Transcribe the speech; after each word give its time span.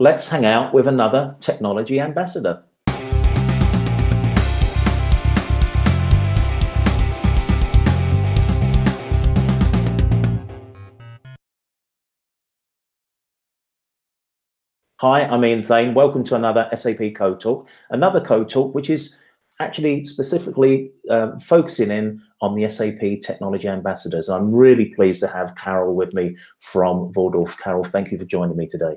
let's 0.00 0.30
hang 0.30 0.46
out 0.46 0.72
with 0.72 0.86
another 0.86 1.36
technology 1.40 2.00
ambassador. 2.00 2.64
Hi, 15.00 15.24
I'm 15.24 15.44
Ian 15.44 15.62
Thain. 15.62 15.92
Welcome 15.92 16.24
to 16.24 16.34
another 16.34 16.70
SAP 16.74 17.14
Code 17.14 17.38
Talk, 17.38 17.68
another 17.90 18.22
Code 18.22 18.48
Talk 18.48 18.74
which 18.74 18.88
is 18.88 19.18
actually 19.60 20.06
specifically 20.06 20.90
um, 21.10 21.38
focusing 21.40 21.90
in 21.90 22.22
on 22.40 22.54
the 22.54 22.70
SAP 22.70 23.20
Technology 23.20 23.68
Ambassadors. 23.68 24.30
I'm 24.30 24.50
really 24.50 24.86
pleased 24.86 25.20
to 25.20 25.26
have 25.26 25.54
Karol 25.56 25.94
with 25.94 26.14
me 26.14 26.38
from 26.60 27.12
Walldorf. 27.12 27.58
Karol, 27.58 27.84
thank 27.84 28.10
you 28.10 28.18
for 28.18 28.24
joining 28.24 28.56
me 28.56 28.66
today. 28.66 28.96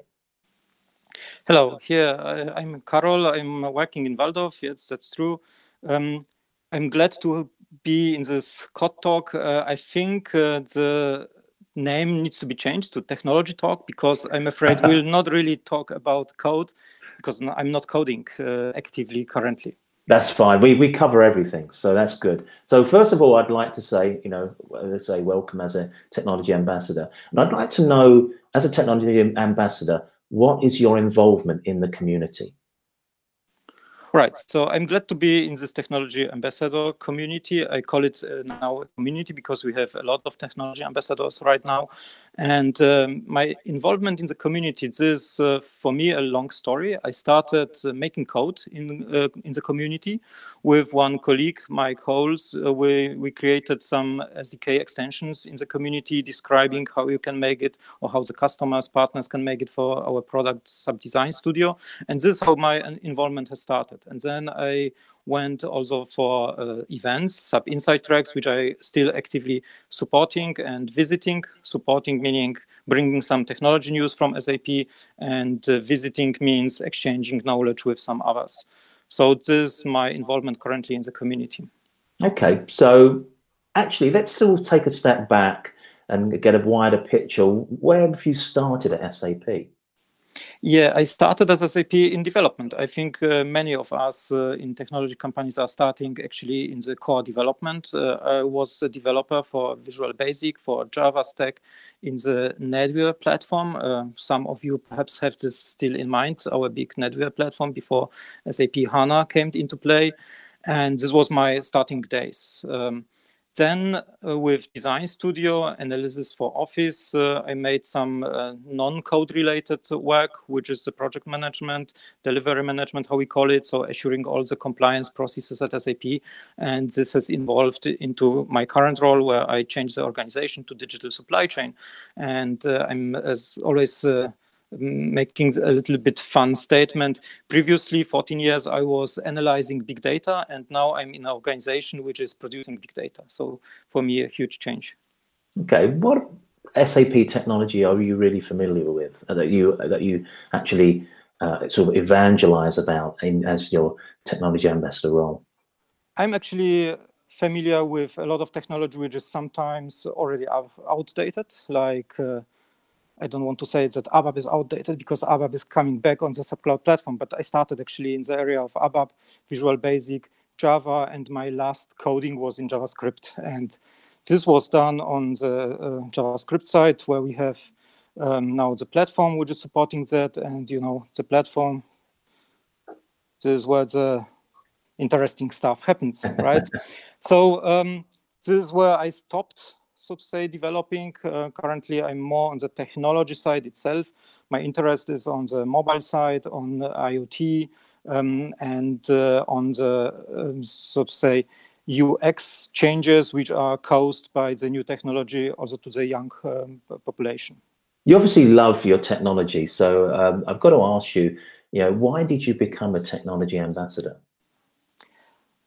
Hello, 1.45 1.77
here 1.81 2.15
I'm 2.55 2.79
Karol. 2.85 3.27
I'm 3.27 3.63
working 3.73 4.05
in 4.05 4.15
Walldorf. 4.15 4.61
Yes, 4.61 4.87
that's 4.87 5.09
true. 5.13 5.41
Um, 5.85 6.21
I'm 6.71 6.89
glad 6.89 7.17
to 7.21 7.49
be 7.83 8.15
in 8.15 8.23
this 8.23 8.65
Code 8.73 9.01
Talk. 9.01 9.35
Uh, 9.35 9.61
I 9.67 9.75
think 9.75 10.33
uh, 10.33 10.61
the 10.61 11.27
name 11.75 12.23
needs 12.23 12.39
to 12.39 12.45
be 12.45 12.55
changed 12.55 12.93
to 12.93 13.01
technology 13.01 13.51
talk 13.51 13.85
because 13.87 14.25
I'm 14.31 14.47
afraid 14.47 14.79
we'll 14.83 15.03
not 15.17 15.27
really 15.27 15.57
talk 15.57 15.91
about 15.91 16.31
code 16.37 16.71
because 17.17 17.41
I'm 17.41 17.71
not 17.71 17.87
coding 17.87 18.25
uh, 18.39 18.71
actively 18.77 19.25
currently. 19.25 19.75
That's 20.07 20.29
fine. 20.29 20.61
We 20.61 20.75
we 20.75 20.93
cover 20.93 21.21
everything, 21.21 21.71
so 21.71 21.93
that's 21.93 22.17
good. 22.17 22.47
So 22.63 22.85
first 22.85 23.11
of 23.11 23.21
all, 23.21 23.35
I'd 23.35 23.49
like 23.49 23.73
to 23.73 23.81
say, 23.81 24.21
you 24.23 24.29
know, 24.29 24.55
let's 24.69 25.07
say 25.07 25.19
welcome 25.19 25.59
as 25.59 25.75
a 25.75 25.91
technology 26.09 26.53
ambassador, 26.53 27.09
and 27.31 27.39
I'd 27.41 27.51
like 27.51 27.69
to 27.71 27.85
know, 27.85 28.31
as 28.53 28.63
a 28.63 28.69
technology 28.69 29.19
ambassador, 29.19 30.05
what 30.33 30.63
is 30.63 30.81
your 30.81 30.97
involvement 30.97 31.61
in 31.65 31.79
the 31.79 31.89
community? 31.89 32.55
Right. 34.15 34.37
So 34.37 34.67
I'm 34.67 34.85
glad 34.85 35.07
to 35.07 35.15
be 35.15 35.47
in 35.47 35.55
this 35.55 35.71
technology 35.71 36.29
ambassador 36.29 36.93
community. 36.93 37.67
I 37.67 37.81
call 37.81 38.03
it 38.03 38.23
uh, 38.23 38.43
now 38.43 38.81
a 38.83 38.85
community 38.85 39.33
because 39.33 39.65
we 39.65 39.73
have 39.73 39.95
a 39.95 40.03
lot 40.03 40.21
of 40.27 40.37
technology 40.37 40.83
ambassadors 40.83 41.41
right 41.43 41.65
now. 41.65 41.89
And 42.37 42.79
um, 42.79 43.23
my 43.25 43.55
involvement 43.65 44.19
in 44.19 44.27
the 44.27 44.35
community, 44.35 44.85
this 44.85 44.99
is 44.99 45.39
uh, 45.39 45.61
for 45.61 45.91
me 45.91 46.11
a 46.11 46.21
long 46.21 46.51
story. 46.51 46.95
I 47.03 47.09
started 47.09 47.75
uh, 47.83 47.91
making 47.93 48.27
code 48.27 48.61
in, 48.71 49.03
uh, 49.11 49.29
in 49.43 49.51
the 49.51 49.61
community 49.61 50.21
with 50.61 50.93
one 50.93 51.17
colleague, 51.17 51.61
Mike 51.67 52.01
Howles. 52.05 52.55
Uh, 52.55 52.71
we, 52.71 53.15
we 53.15 53.31
created 53.31 53.81
some 53.81 54.23
SDK 54.37 54.79
extensions 54.79 55.47
in 55.47 55.55
the 55.55 55.65
community 55.65 56.21
describing 56.21 56.85
how 56.95 57.07
you 57.07 57.17
can 57.17 57.39
make 57.39 57.63
it 57.63 57.79
or 58.01 58.11
how 58.11 58.21
the 58.21 58.33
customers, 58.33 58.87
partners 58.87 59.27
can 59.27 59.43
make 59.43 59.63
it 59.63 59.71
for 59.71 60.07
our 60.07 60.21
product 60.21 60.67
SAP 60.67 60.99
Design 60.99 61.31
Studio. 61.31 61.75
And 62.07 62.21
this 62.21 62.25
is 62.25 62.39
how 62.39 62.53
my 62.53 62.79
uh, 62.79 62.91
involvement 63.01 63.49
has 63.49 63.59
started. 63.59 64.02
And 64.07 64.19
then 64.21 64.49
I 64.49 64.91
went 65.25 65.63
also 65.63 66.05
for 66.05 66.59
uh, 66.59 66.81
events, 66.89 67.35
SAP 67.35 67.67
Inside 67.67 68.03
Tracks, 68.03 68.35
which 68.35 68.47
I 68.47 68.75
still 68.81 69.11
actively 69.15 69.63
supporting 69.89 70.55
and 70.59 70.89
visiting. 70.89 71.43
Supporting 71.63 72.21
meaning 72.21 72.57
bringing 72.87 73.21
some 73.21 73.45
technology 73.45 73.91
news 73.91 74.13
from 74.13 74.39
SAP, 74.39 74.87
and 75.19 75.67
uh, 75.69 75.79
visiting 75.79 76.35
means 76.41 76.81
exchanging 76.81 77.41
knowledge 77.45 77.85
with 77.85 77.99
some 77.99 78.21
others. 78.23 78.65
So 79.07 79.35
this 79.35 79.49
is 79.49 79.85
my 79.85 80.09
involvement 80.09 80.59
currently 80.59 80.95
in 80.95 81.01
the 81.03 81.11
community. 81.11 81.67
Okay, 82.21 82.63
so 82.67 83.23
actually, 83.75 84.11
let's 84.11 84.31
sort 84.31 84.59
of 84.59 84.65
take 84.65 84.85
a 84.85 84.91
step 84.91 85.29
back 85.29 85.75
and 86.09 86.41
get 86.41 86.55
a 86.55 86.59
wider 86.59 86.97
picture. 86.97 87.45
Where 87.45 88.01
have 88.01 88.25
you 88.25 88.33
started 88.33 88.91
at 88.93 89.13
SAP? 89.13 89.67
Yeah, 90.61 90.93
I 90.95 91.03
started 91.03 91.49
as 91.51 91.71
SAP 91.71 91.93
in 91.93 92.23
development. 92.23 92.73
I 92.73 92.87
think 92.87 93.21
uh, 93.21 93.43
many 93.43 93.75
of 93.75 93.91
us 93.93 94.31
uh, 94.31 94.51
in 94.51 94.73
technology 94.73 95.15
companies 95.15 95.57
are 95.57 95.67
starting 95.67 96.17
actually 96.23 96.71
in 96.71 96.79
the 96.79 96.95
core 96.95 97.21
development. 97.21 97.91
Uh, 97.93 98.17
I 98.23 98.43
was 98.43 98.81
a 98.81 98.89
developer 98.89 99.43
for 99.43 99.75
Visual 99.75 100.13
Basic, 100.13 100.59
for 100.59 100.85
Java 100.85 101.23
Stack 101.23 101.61
in 102.01 102.15
the 102.15 102.55
NetWeaver 102.59 103.19
platform. 103.19 103.75
Uh, 103.75 104.05
some 104.15 104.47
of 104.47 104.63
you 104.63 104.77
perhaps 104.77 105.19
have 105.19 105.35
this 105.37 105.59
still 105.59 105.95
in 105.95 106.09
mind, 106.09 106.43
our 106.51 106.69
big 106.69 106.93
NetWeaver 106.95 107.35
platform 107.35 107.71
before 107.71 108.09
SAP 108.49 108.75
HANA 108.91 109.27
came 109.27 109.51
into 109.53 109.77
play. 109.77 110.13
And 110.65 110.97
this 110.97 111.11
was 111.11 111.29
my 111.29 111.59
starting 111.59 112.01
days. 112.01 112.63
Um, 112.69 113.05
then 113.55 114.01
uh, 114.25 114.37
with 114.37 114.71
Design 114.73 115.05
Studio, 115.05 115.67
analysis 115.67 116.33
for 116.33 116.51
Office, 116.55 117.13
uh, 117.13 117.43
I 117.45 117.53
made 117.53 117.85
some 117.85 118.23
uh, 118.23 118.53
non-code 118.65 119.35
related 119.35 119.79
work, 119.91 120.31
which 120.47 120.69
is 120.69 120.83
the 120.85 120.91
project 120.91 121.27
management, 121.27 121.93
delivery 122.23 122.63
management, 122.63 123.07
how 123.07 123.15
we 123.15 123.25
call 123.25 123.51
it. 123.51 123.65
So 123.65 123.83
assuring 123.83 124.25
all 124.25 124.43
the 124.43 124.55
compliance 124.55 125.09
processes 125.09 125.61
at 125.61 125.79
SAP. 125.79 126.21
And 126.57 126.89
this 126.89 127.13
has 127.13 127.29
evolved 127.29 127.85
into 127.85 128.47
my 128.49 128.65
current 128.65 129.01
role 129.01 129.23
where 129.23 129.49
I 129.49 129.63
changed 129.63 129.95
the 129.97 130.03
organization 130.03 130.63
to 130.65 130.75
digital 130.75 131.11
supply 131.11 131.45
chain. 131.45 131.75
And 132.17 132.65
uh, 132.65 132.87
I'm 132.89 133.15
as 133.15 133.59
always 133.63 134.03
uh, 134.03 134.31
making 134.79 135.57
a 135.57 135.71
little 135.71 135.97
bit 135.97 136.19
fun 136.19 136.55
statement. 136.55 137.19
Previously, 137.49 138.03
14 138.03 138.39
years, 138.39 138.67
I 138.67 138.81
was 138.81 139.17
analyzing 139.19 139.81
big 139.81 140.01
data, 140.01 140.45
and 140.49 140.65
now 140.69 140.95
I'm 140.95 141.13
in 141.13 141.25
an 141.25 141.31
organization 141.31 142.03
which 142.03 142.19
is 142.19 142.33
producing 142.33 142.77
big 142.77 142.93
data. 142.93 143.23
So 143.27 143.59
for 143.89 144.01
me, 144.01 144.23
a 144.23 144.27
huge 144.27 144.59
change. 144.59 144.97
Okay, 145.61 145.87
what 145.87 146.29
SAP 146.75 147.27
technology 147.27 147.83
are 147.83 148.01
you 148.01 148.15
really 148.15 148.39
familiar 148.39 148.91
with 148.91 149.23
uh, 149.29 149.33
that 149.35 149.49
you 149.49 149.77
that 149.77 150.01
you 150.01 150.25
actually 150.53 151.07
uh, 151.41 151.67
sort 151.67 151.89
of 151.89 151.95
evangelize 151.95 152.77
about 152.77 153.17
in 153.21 153.45
as 153.45 153.71
your 153.71 153.95
technology 154.25 154.67
ambassador 154.67 155.13
role? 155.13 155.43
I'm 156.17 156.33
actually 156.33 156.95
familiar 157.27 157.83
with 157.83 158.17
a 158.17 158.25
lot 158.25 158.41
of 158.41 158.51
technology 158.51 158.97
which 158.97 159.15
is 159.15 159.25
sometimes 159.25 160.05
already 160.05 160.45
outdated, 160.89 161.53
like 161.67 162.19
uh, 162.19 162.41
I 163.19 163.27
don't 163.27 163.45
want 163.45 163.59
to 163.59 163.65
say 163.65 163.87
that 163.87 164.05
ABAP 164.05 164.37
is 164.37 164.47
outdated 164.47 164.97
because 164.97 165.21
ABAP 165.21 165.53
is 165.53 165.63
coming 165.63 165.99
back 165.99 166.21
on 166.21 166.31
the 166.31 166.43
SAP 166.43 166.63
Cloud 166.63 166.83
Platform, 166.83 167.17
but 167.17 167.33
I 167.37 167.41
started 167.41 167.79
actually 167.79 168.15
in 168.15 168.23
the 168.23 168.37
area 168.37 168.61
of 168.61 168.73
ABAP, 168.73 169.11
Visual 169.49 169.77
Basic, 169.77 170.29
Java, 170.57 171.09
and 171.11 171.29
my 171.29 171.49
last 171.49 171.97
coding 171.97 172.39
was 172.39 172.59
in 172.59 172.67
JavaScript. 172.67 173.37
And 173.37 173.77
this 174.27 174.47
was 174.47 174.67
done 174.67 174.99
on 174.99 175.33
the 175.33 175.77
uh, 175.79 176.09
JavaScript 176.09 176.65
side 176.65 177.01
where 177.01 177.21
we 177.21 177.33
have 177.33 177.59
um, 178.19 178.55
now 178.55 178.73
the 178.75 178.85
platform 178.85 179.37
which 179.37 179.51
is 179.51 179.61
supporting 179.61 180.05
that. 180.05 180.37
And, 180.37 180.69
you 180.69 180.81
know, 180.81 181.05
the 181.15 181.23
platform, 181.23 181.83
this 183.41 183.61
is 183.61 183.67
where 183.67 183.85
the 183.85 184.25
interesting 184.97 185.51
stuff 185.51 185.83
happens, 185.83 186.25
right? 186.39 186.67
so 187.19 187.63
um, 187.63 188.05
this 188.45 188.65
is 188.65 188.73
where 188.73 188.97
I 188.97 189.09
stopped 189.09 189.75
so 190.03 190.15
to 190.15 190.23
say, 190.23 190.47
developing. 190.47 191.15
Uh, 191.23 191.49
currently, 191.49 192.03
I'm 192.03 192.19
more 192.19 192.51
on 192.51 192.57
the 192.57 192.67
technology 192.67 193.35
side 193.35 193.65
itself. 193.65 194.11
My 194.49 194.59
interest 194.59 195.09
is 195.09 195.27
on 195.27 195.45
the 195.45 195.65
mobile 195.65 196.01
side, 196.01 196.45
on 196.47 196.79
IoT, 196.79 197.69
um, 198.09 198.53
and 198.59 199.09
uh, 199.09 199.45
on 199.47 199.71
the, 199.71 200.13
um, 200.37 200.63
so 200.63 201.05
to 201.05 201.13
say, 201.13 201.45
UX 201.87 202.67
changes 202.73 203.33
which 203.33 203.49
are 203.49 203.77
caused 203.77 204.31
by 204.33 204.53
the 204.53 204.69
new 204.69 204.83
technology 204.83 205.51
also 205.51 205.77
to 205.77 205.89
the 205.89 206.05
young 206.05 206.31
um, 206.43 206.81
population. 207.05 207.55
You 208.05 208.15
obviously 208.17 208.45
love 208.45 208.85
your 208.85 208.97
technology, 208.97 209.67
so 209.67 210.13
um, 210.13 210.43
I've 210.47 210.59
got 210.59 210.71
to 210.71 210.81
ask 210.81 211.15
you, 211.15 211.37
you 211.71 211.79
know, 211.79 211.93
why 211.93 212.25
did 212.25 212.45
you 212.45 212.53
become 212.53 212.95
a 212.95 212.99
technology 212.99 213.57
ambassador? 213.57 214.19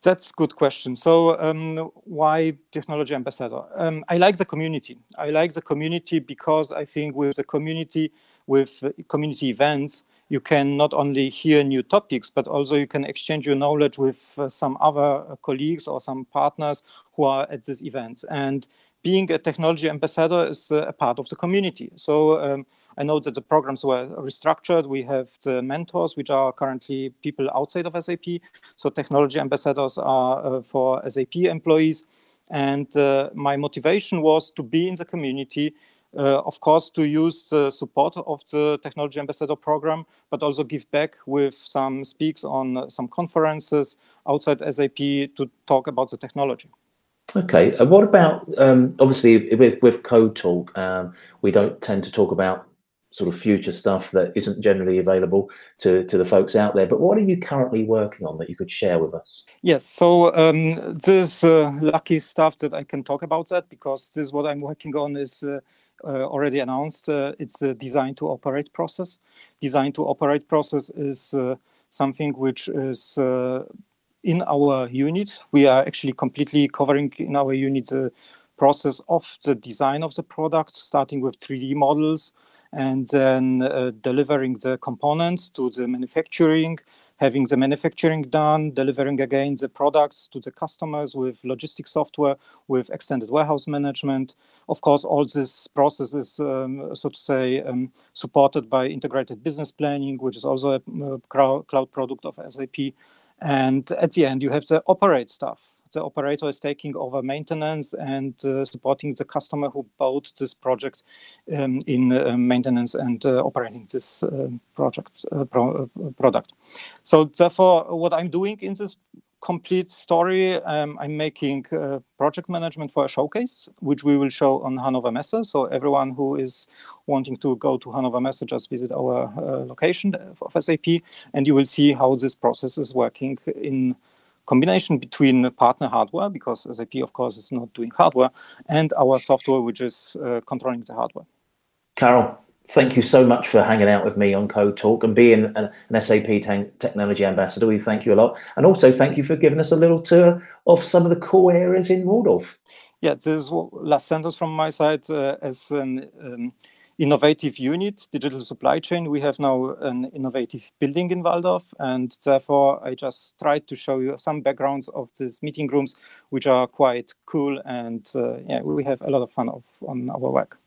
That's 0.03 0.31
a 0.31 0.33
good 0.35 0.55
question. 0.55 0.95
So 0.95 1.39
um, 1.41 1.91
why 2.05 2.57
technology 2.71 3.15
ambassador? 3.15 3.63
Um, 3.75 4.05
I 4.09 4.19
like 4.19 4.37
the 4.37 4.45
community. 4.45 4.99
I 5.19 5.31
like 5.31 5.53
the 5.53 5.63
community 5.63 6.21
because 6.21 6.71
I 6.71 6.85
think 6.85 7.17
with 7.17 7.37
the 7.37 7.45
community, 7.45 8.13
with 8.47 8.85
community 9.09 9.49
events, 9.49 10.05
you 10.29 10.41
can 10.41 10.77
not 10.77 10.93
only 10.93 11.31
hear 11.31 11.63
new 11.65 11.83
topics, 11.83 12.31
but 12.31 12.49
also 12.49 12.77
you 12.77 12.87
can 12.87 13.05
exchange 13.05 13.47
your 13.47 13.57
knowledge 13.57 13.97
with 13.97 14.35
uh, 14.39 14.49
some 14.49 14.77
other 14.81 15.01
uh, 15.01 15.37
colleagues 15.43 15.87
or 15.89 16.01
some 16.01 16.25
partners 16.27 16.83
who 17.15 17.25
are 17.25 17.47
at 17.51 17.65
these 17.65 17.85
events. 17.85 18.25
And 18.25 18.67
being 19.03 19.31
a 19.31 19.39
technology 19.39 19.89
ambassador 19.89 20.47
is 20.47 20.71
uh, 20.71 20.87
a 20.89 20.93
part 20.93 21.19
of 21.19 21.29
the 21.29 21.37
community. 21.37 21.93
So 21.97 22.41
um, 22.41 22.67
I 22.99 23.03
know 23.03 23.21
that 23.21 23.35
the 23.35 23.43
programs 23.43 23.85
were 23.85 24.07
restructured. 24.07 24.87
We 24.87 25.03
have 25.03 25.31
the 25.45 25.63
mentors, 25.63 26.17
which 26.17 26.31
are 26.31 26.53
currently 26.53 27.11
people 27.23 27.51
outside 27.55 27.87
of 27.87 28.03
SAP. 28.03 28.41
So 28.77 28.91
technology 28.91 29.39
ambassadors 29.39 29.99
are 29.99 30.57
uh, 30.59 30.63
for 30.63 31.03
SAP 31.09 31.37
employees. 31.37 32.05
And 32.51 32.95
uh, 32.97 33.31
my 33.35 33.57
motivation 33.57 34.23
was 34.23 34.51
to 34.53 34.63
be 34.63 34.89
in 34.89 34.95
the 34.95 35.05
community, 35.05 35.75
uh, 36.17 36.41
of 36.41 36.61
course, 36.61 36.89
to 36.91 37.07
use 37.07 37.51
the 37.51 37.71
support 37.71 38.17
of 38.17 38.43
the 38.51 38.79
Technology 38.83 39.21
Ambassador 39.21 39.57
program, 39.57 40.07
but 40.31 40.43
also 40.43 40.65
give 40.65 40.91
back 40.91 41.17
with 41.27 41.55
some 41.55 42.05
speaks 42.05 42.45
on 42.45 42.89
some 42.89 43.09
conferences 43.09 43.97
outside 44.29 44.63
SAP 44.73 44.97
to 44.97 45.51
talk 45.67 45.87
about 45.89 46.11
the 46.11 46.17
technology. 46.17 46.71
Okay, 47.35 47.77
what 47.85 48.05
about, 48.05 48.49
um, 48.57 48.95
obviously 48.99 49.55
with, 49.57 49.83
with 49.83 50.05
Code 50.05 50.37
Talk, 50.37 50.77
um, 50.79 51.13
we 51.43 51.51
don't 51.51 51.83
tend 51.83 52.05
to 52.05 52.13
talk 52.13 52.31
about 52.31 52.66
sort 53.17 53.29
of 53.33 53.41
future 53.41 53.73
stuff 53.73 54.11
that 54.11 54.31
isn't 54.35 54.61
generally 54.61 54.99
available 54.99 55.49
to, 55.79 56.05
to 56.05 56.19
the 56.19 56.25
folks 56.25 56.55
out 56.55 56.75
there. 56.75 56.87
But 56.87 57.01
what 57.01 57.17
are 57.17 57.23
you 57.23 57.39
currently 57.39 57.83
working 57.83 58.27
on 58.27 58.37
that 58.37 58.51
you 58.51 58.57
could 58.57 58.71
share 58.71 58.99
with 58.99 59.15
us? 59.15 59.47
Yes, 59.63 59.87
so 59.87 60.37
um, 60.37 60.99
this 60.99 61.43
uh, 61.43 61.73
lucky 61.81 62.21
stuff 62.21 62.59
that 62.59 62.75
I 62.75 62.85
can 62.85 63.03
talk 63.03 63.23
about 63.23 63.49
that 63.49 63.71
because 63.71 64.11
this 64.11 64.33
what 64.33 64.45
I'm 64.45 64.61
working 64.61 64.95
on 64.97 65.17
is 65.17 65.43
uh, 65.43 65.61
uh, 66.05 66.27
already 66.27 66.59
announced. 66.59 67.09
Uh, 67.09 67.33
it's 67.39 67.63
a 67.63 67.73
design 67.73 68.15
to 68.17 68.29
operate 68.29 68.71
process. 68.75 69.17
Design 69.63 69.93
to 69.93 70.05
operate 70.05 70.47
process 70.47 70.91
is 70.91 71.33
uh, 71.33 71.57
something 71.89 72.35
which 72.35 72.69
is 72.69 73.17
uh, 73.17 73.65
in 74.25 74.43
our 74.47 74.91
unit. 74.91 75.43
We 75.53 75.67
are 75.67 75.87
actually 75.87 76.13
completely 76.13 76.69
covering 76.69 77.15
in 77.17 77.35
our 77.35 77.55
unit 77.55 77.87
the 77.87 78.13
process 78.59 79.01
of 79.09 79.39
the 79.43 79.55
design 79.55 80.03
of 80.03 80.15
the 80.15 80.23
product, 80.23 80.77
starting 80.77 81.23
with 81.23 81.41
3D 81.41 81.75
models, 81.75 82.33
and 82.73 83.07
then 83.09 83.63
uh, 83.63 83.93
delivering 84.01 84.59
the 84.59 84.79
components 84.79 85.51
to 85.51 85.71
the 85.71 85.87
manufacturing, 85.87 86.79
having 87.17 87.47
the 87.47 87.57
manufacturing 87.57 88.23
done, 88.23 88.73
delivering 88.73 89.21
again 89.21 89.55
the 89.61 89.69
products 89.69 90.29
to 90.29 90.41
the 90.41 90.51
customers 90.51 91.15
with 91.15 91.43
logistic 91.43 91.89
software, 91.89 92.37
with 92.69 92.91
extended 92.91 93.31
warehouse 93.31 93.67
management. 93.67 94.35
Of 94.69 94.81
course, 94.81 95.05
all 95.05 95.25
this 95.25 95.67
process 95.69 96.15
is, 96.15 96.39
um, 96.41 96.95
so 96.95 97.09
to 97.09 97.19
say, 97.19 97.63
um, 97.63 97.93
supported 98.13 98.69
by 98.69 98.87
integrated 98.87 99.43
business 99.43 99.71
planning, 99.71 100.19
which 100.19 100.37
is 100.37 100.45
also 100.45 100.73
a 100.73 101.19
cloud 101.29 101.93
product 101.93 102.27
of 102.27 102.39
SAP. 102.49 102.93
And 103.41 103.91
at 103.93 104.13
the 104.13 104.27
end, 104.27 104.43
you 104.43 104.51
have 104.51 104.67
the 104.67 104.83
operate 104.87 105.31
stuff 105.31 105.76
the 105.93 106.03
operator 106.03 106.49
is 106.49 106.61
taking 106.61 106.97
over 106.97 107.23
maintenance 107.23 107.95
and 107.95 108.35
uh, 108.45 108.65
supporting 108.65 109.15
the 109.15 109.25
customer 109.25 109.69
who 109.71 109.87
bought 109.99 110.33
this 110.39 110.55
project 110.55 111.03
um, 111.57 111.81
in 111.87 112.13
uh, 112.13 112.37
maintenance 112.37 112.95
and 112.95 113.25
uh, 113.25 113.43
operating 113.45 113.87
this 113.93 114.23
uh, 114.23 114.49
project 114.75 115.25
uh, 115.33 115.45
pro 115.45 115.85
uh, 115.85 116.11
product. 116.17 116.53
So 117.03 117.25
therefore, 117.25 117.97
what 117.97 118.13
I'm 118.13 118.29
doing 118.29 118.59
in 118.61 118.75
this 118.75 118.97
complete 119.41 119.93
story, 119.93 120.61
um, 120.63 120.99
I'm 120.99 121.17
making 121.17 121.67
project 122.19 122.49
management 122.49 122.91
for 122.91 123.05
a 123.05 123.09
showcase, 123.09 123.69
which 123.81 124.03
we 124.03 124.17
will 124.17 124.31
show 124.31 124.61
on 124.63 124.77
Hannover 124.77 125.13
Messe. 125.13 125.37
So 125.45 125.67
everyone 125.67 126.11
who 126.15 126.37
is 126.37 126.67
wanting 127.07 127.37
to 127.37 127.55
go 127.57 127.77
to 127.79 127.93
Hannover 127.93 128.21
Messe, 128.21 128.41
just 128.47 128.71
visit 128.71 128.91
our 128.91 129.31
location 129.67 130.17
of 130.17 130.53
SAP, 130.59 130.87
and 131.33 131.47
you 131.47 131.55
will 131.55 131.67
see 131.67 131.93
how 131.93 132.17
this 132.17 132.35
process 132.35 132.77
is 132.77 132.93
working 132.93 133.39
in 133.55 133.95
combination 134.47 134.99
between 134.99 135.51
partner 135.53 135.89
hardware, 135.89 136.31
because 136.31 136.67
SAP, 136.77 136.97
of 137.03 137.13
course, 137.13 137.37
is 137.37 137.53
not 137.53 137.73
doing 137.75 137.91
hardware, 137.91 138.31
and 138.69 138.93
our 138.99 139.19
software, 139.19 139.61
which 139.61 139.81
is 139.81 140.17
uh, 140.25 140.41
controlling 140.47 140.81
the 140.81 140.95
hardware. 140.95 141.27
Karol, 141.97 142.39
thank 142.69 142.97
you 142.97 143.03
so 143.03 143.27
much 143.27 143.49
for 143.49 143.63
hanging 143.63 143.89
out 143.89 144.05
with 144.05 144.17
me 144.17 144.35
on 144.35 144.49
Code 144.49 144.77
Talk 144.77 145.05
and 145.05 145.15
being 145.15 145.45
an, 145.57 145.71
an 145.89 146.03
SAP 146.03 146.43
technology 146.79 147.25
ambassador. 147.25 147.67
We 147.67 147.79
thank 147.79 148.05
you 148.05 148.13
a 148.13 148.17
lot. 148.17 148.39
And 148.57 148.67
also 148.67 148.93
thank 148.93 149.17
you 149.17 149.23
for 149.23 149.37
giving 149.37 149.61
us 149.61 149.73
a 149.73 149.77
little 149.77 150.01
tour 150.01 150.43
of 150.67 150.83
some 150.83 151.05
of 151.05 151.11
the 151.11 151.17
core 151.17 151.53
areas 151.53 151.91
in 151.91 152.05
Walldorf. 152.05 152.57
Yeah, 153.01 153.15
this 153.15 153.27
is 153.27 153.51
last 153.51 154.07
sentence 154.07 154.37
from 154.37 154.51
my 154.51 154.71
side 154.71 155.09
uh, 155.11 155.37
as 155.43 155.71
an 155.71 156.09
um, 156.21 156.53
innovative 156.99 157.59
unit, 157.59 158.09
digital 158.11 158.41
supply 158.41 158.79
chain. 158.81 159.11
We 159.11 159.21
have 159.21 159.39
now 159.39 159.75
an 159.81 160.07
innovative 160.07 160.73
building 160.79 161.11
in 161.11 161.23
Walldorf, 161.23 161.65
and 161.79 162.17
therefore 162.25 162.85
I 162.85 162.95
just 162.95 163.39
tried 163.39 163.67
to 163.69 163.77
show 163.77 163.99
you 163.99 164.17
some 164.17 164.41
backgrounds 164.41 164.89
of 164.89 165.11
these 165.19 165.43
meeting 165.43 165.69
rooms, 165.69 165.95
which 166.31 166.47
are 166.47 166.67
quite 166.67 167.13
cool, 167.27 167.61
and 167.65 168.11
uh, 168.15 168.39
yeah, 168.49 168.63
we 168.63 168.85
have 168.85 169.03
a 169.03 169.11
lot 169.11 169.23
of 169.23 169.31
fun 169.31 169.49
of, 169.49 169.65
on 169.87 170.11
our 170.11 170.19
work. 170.19 170.59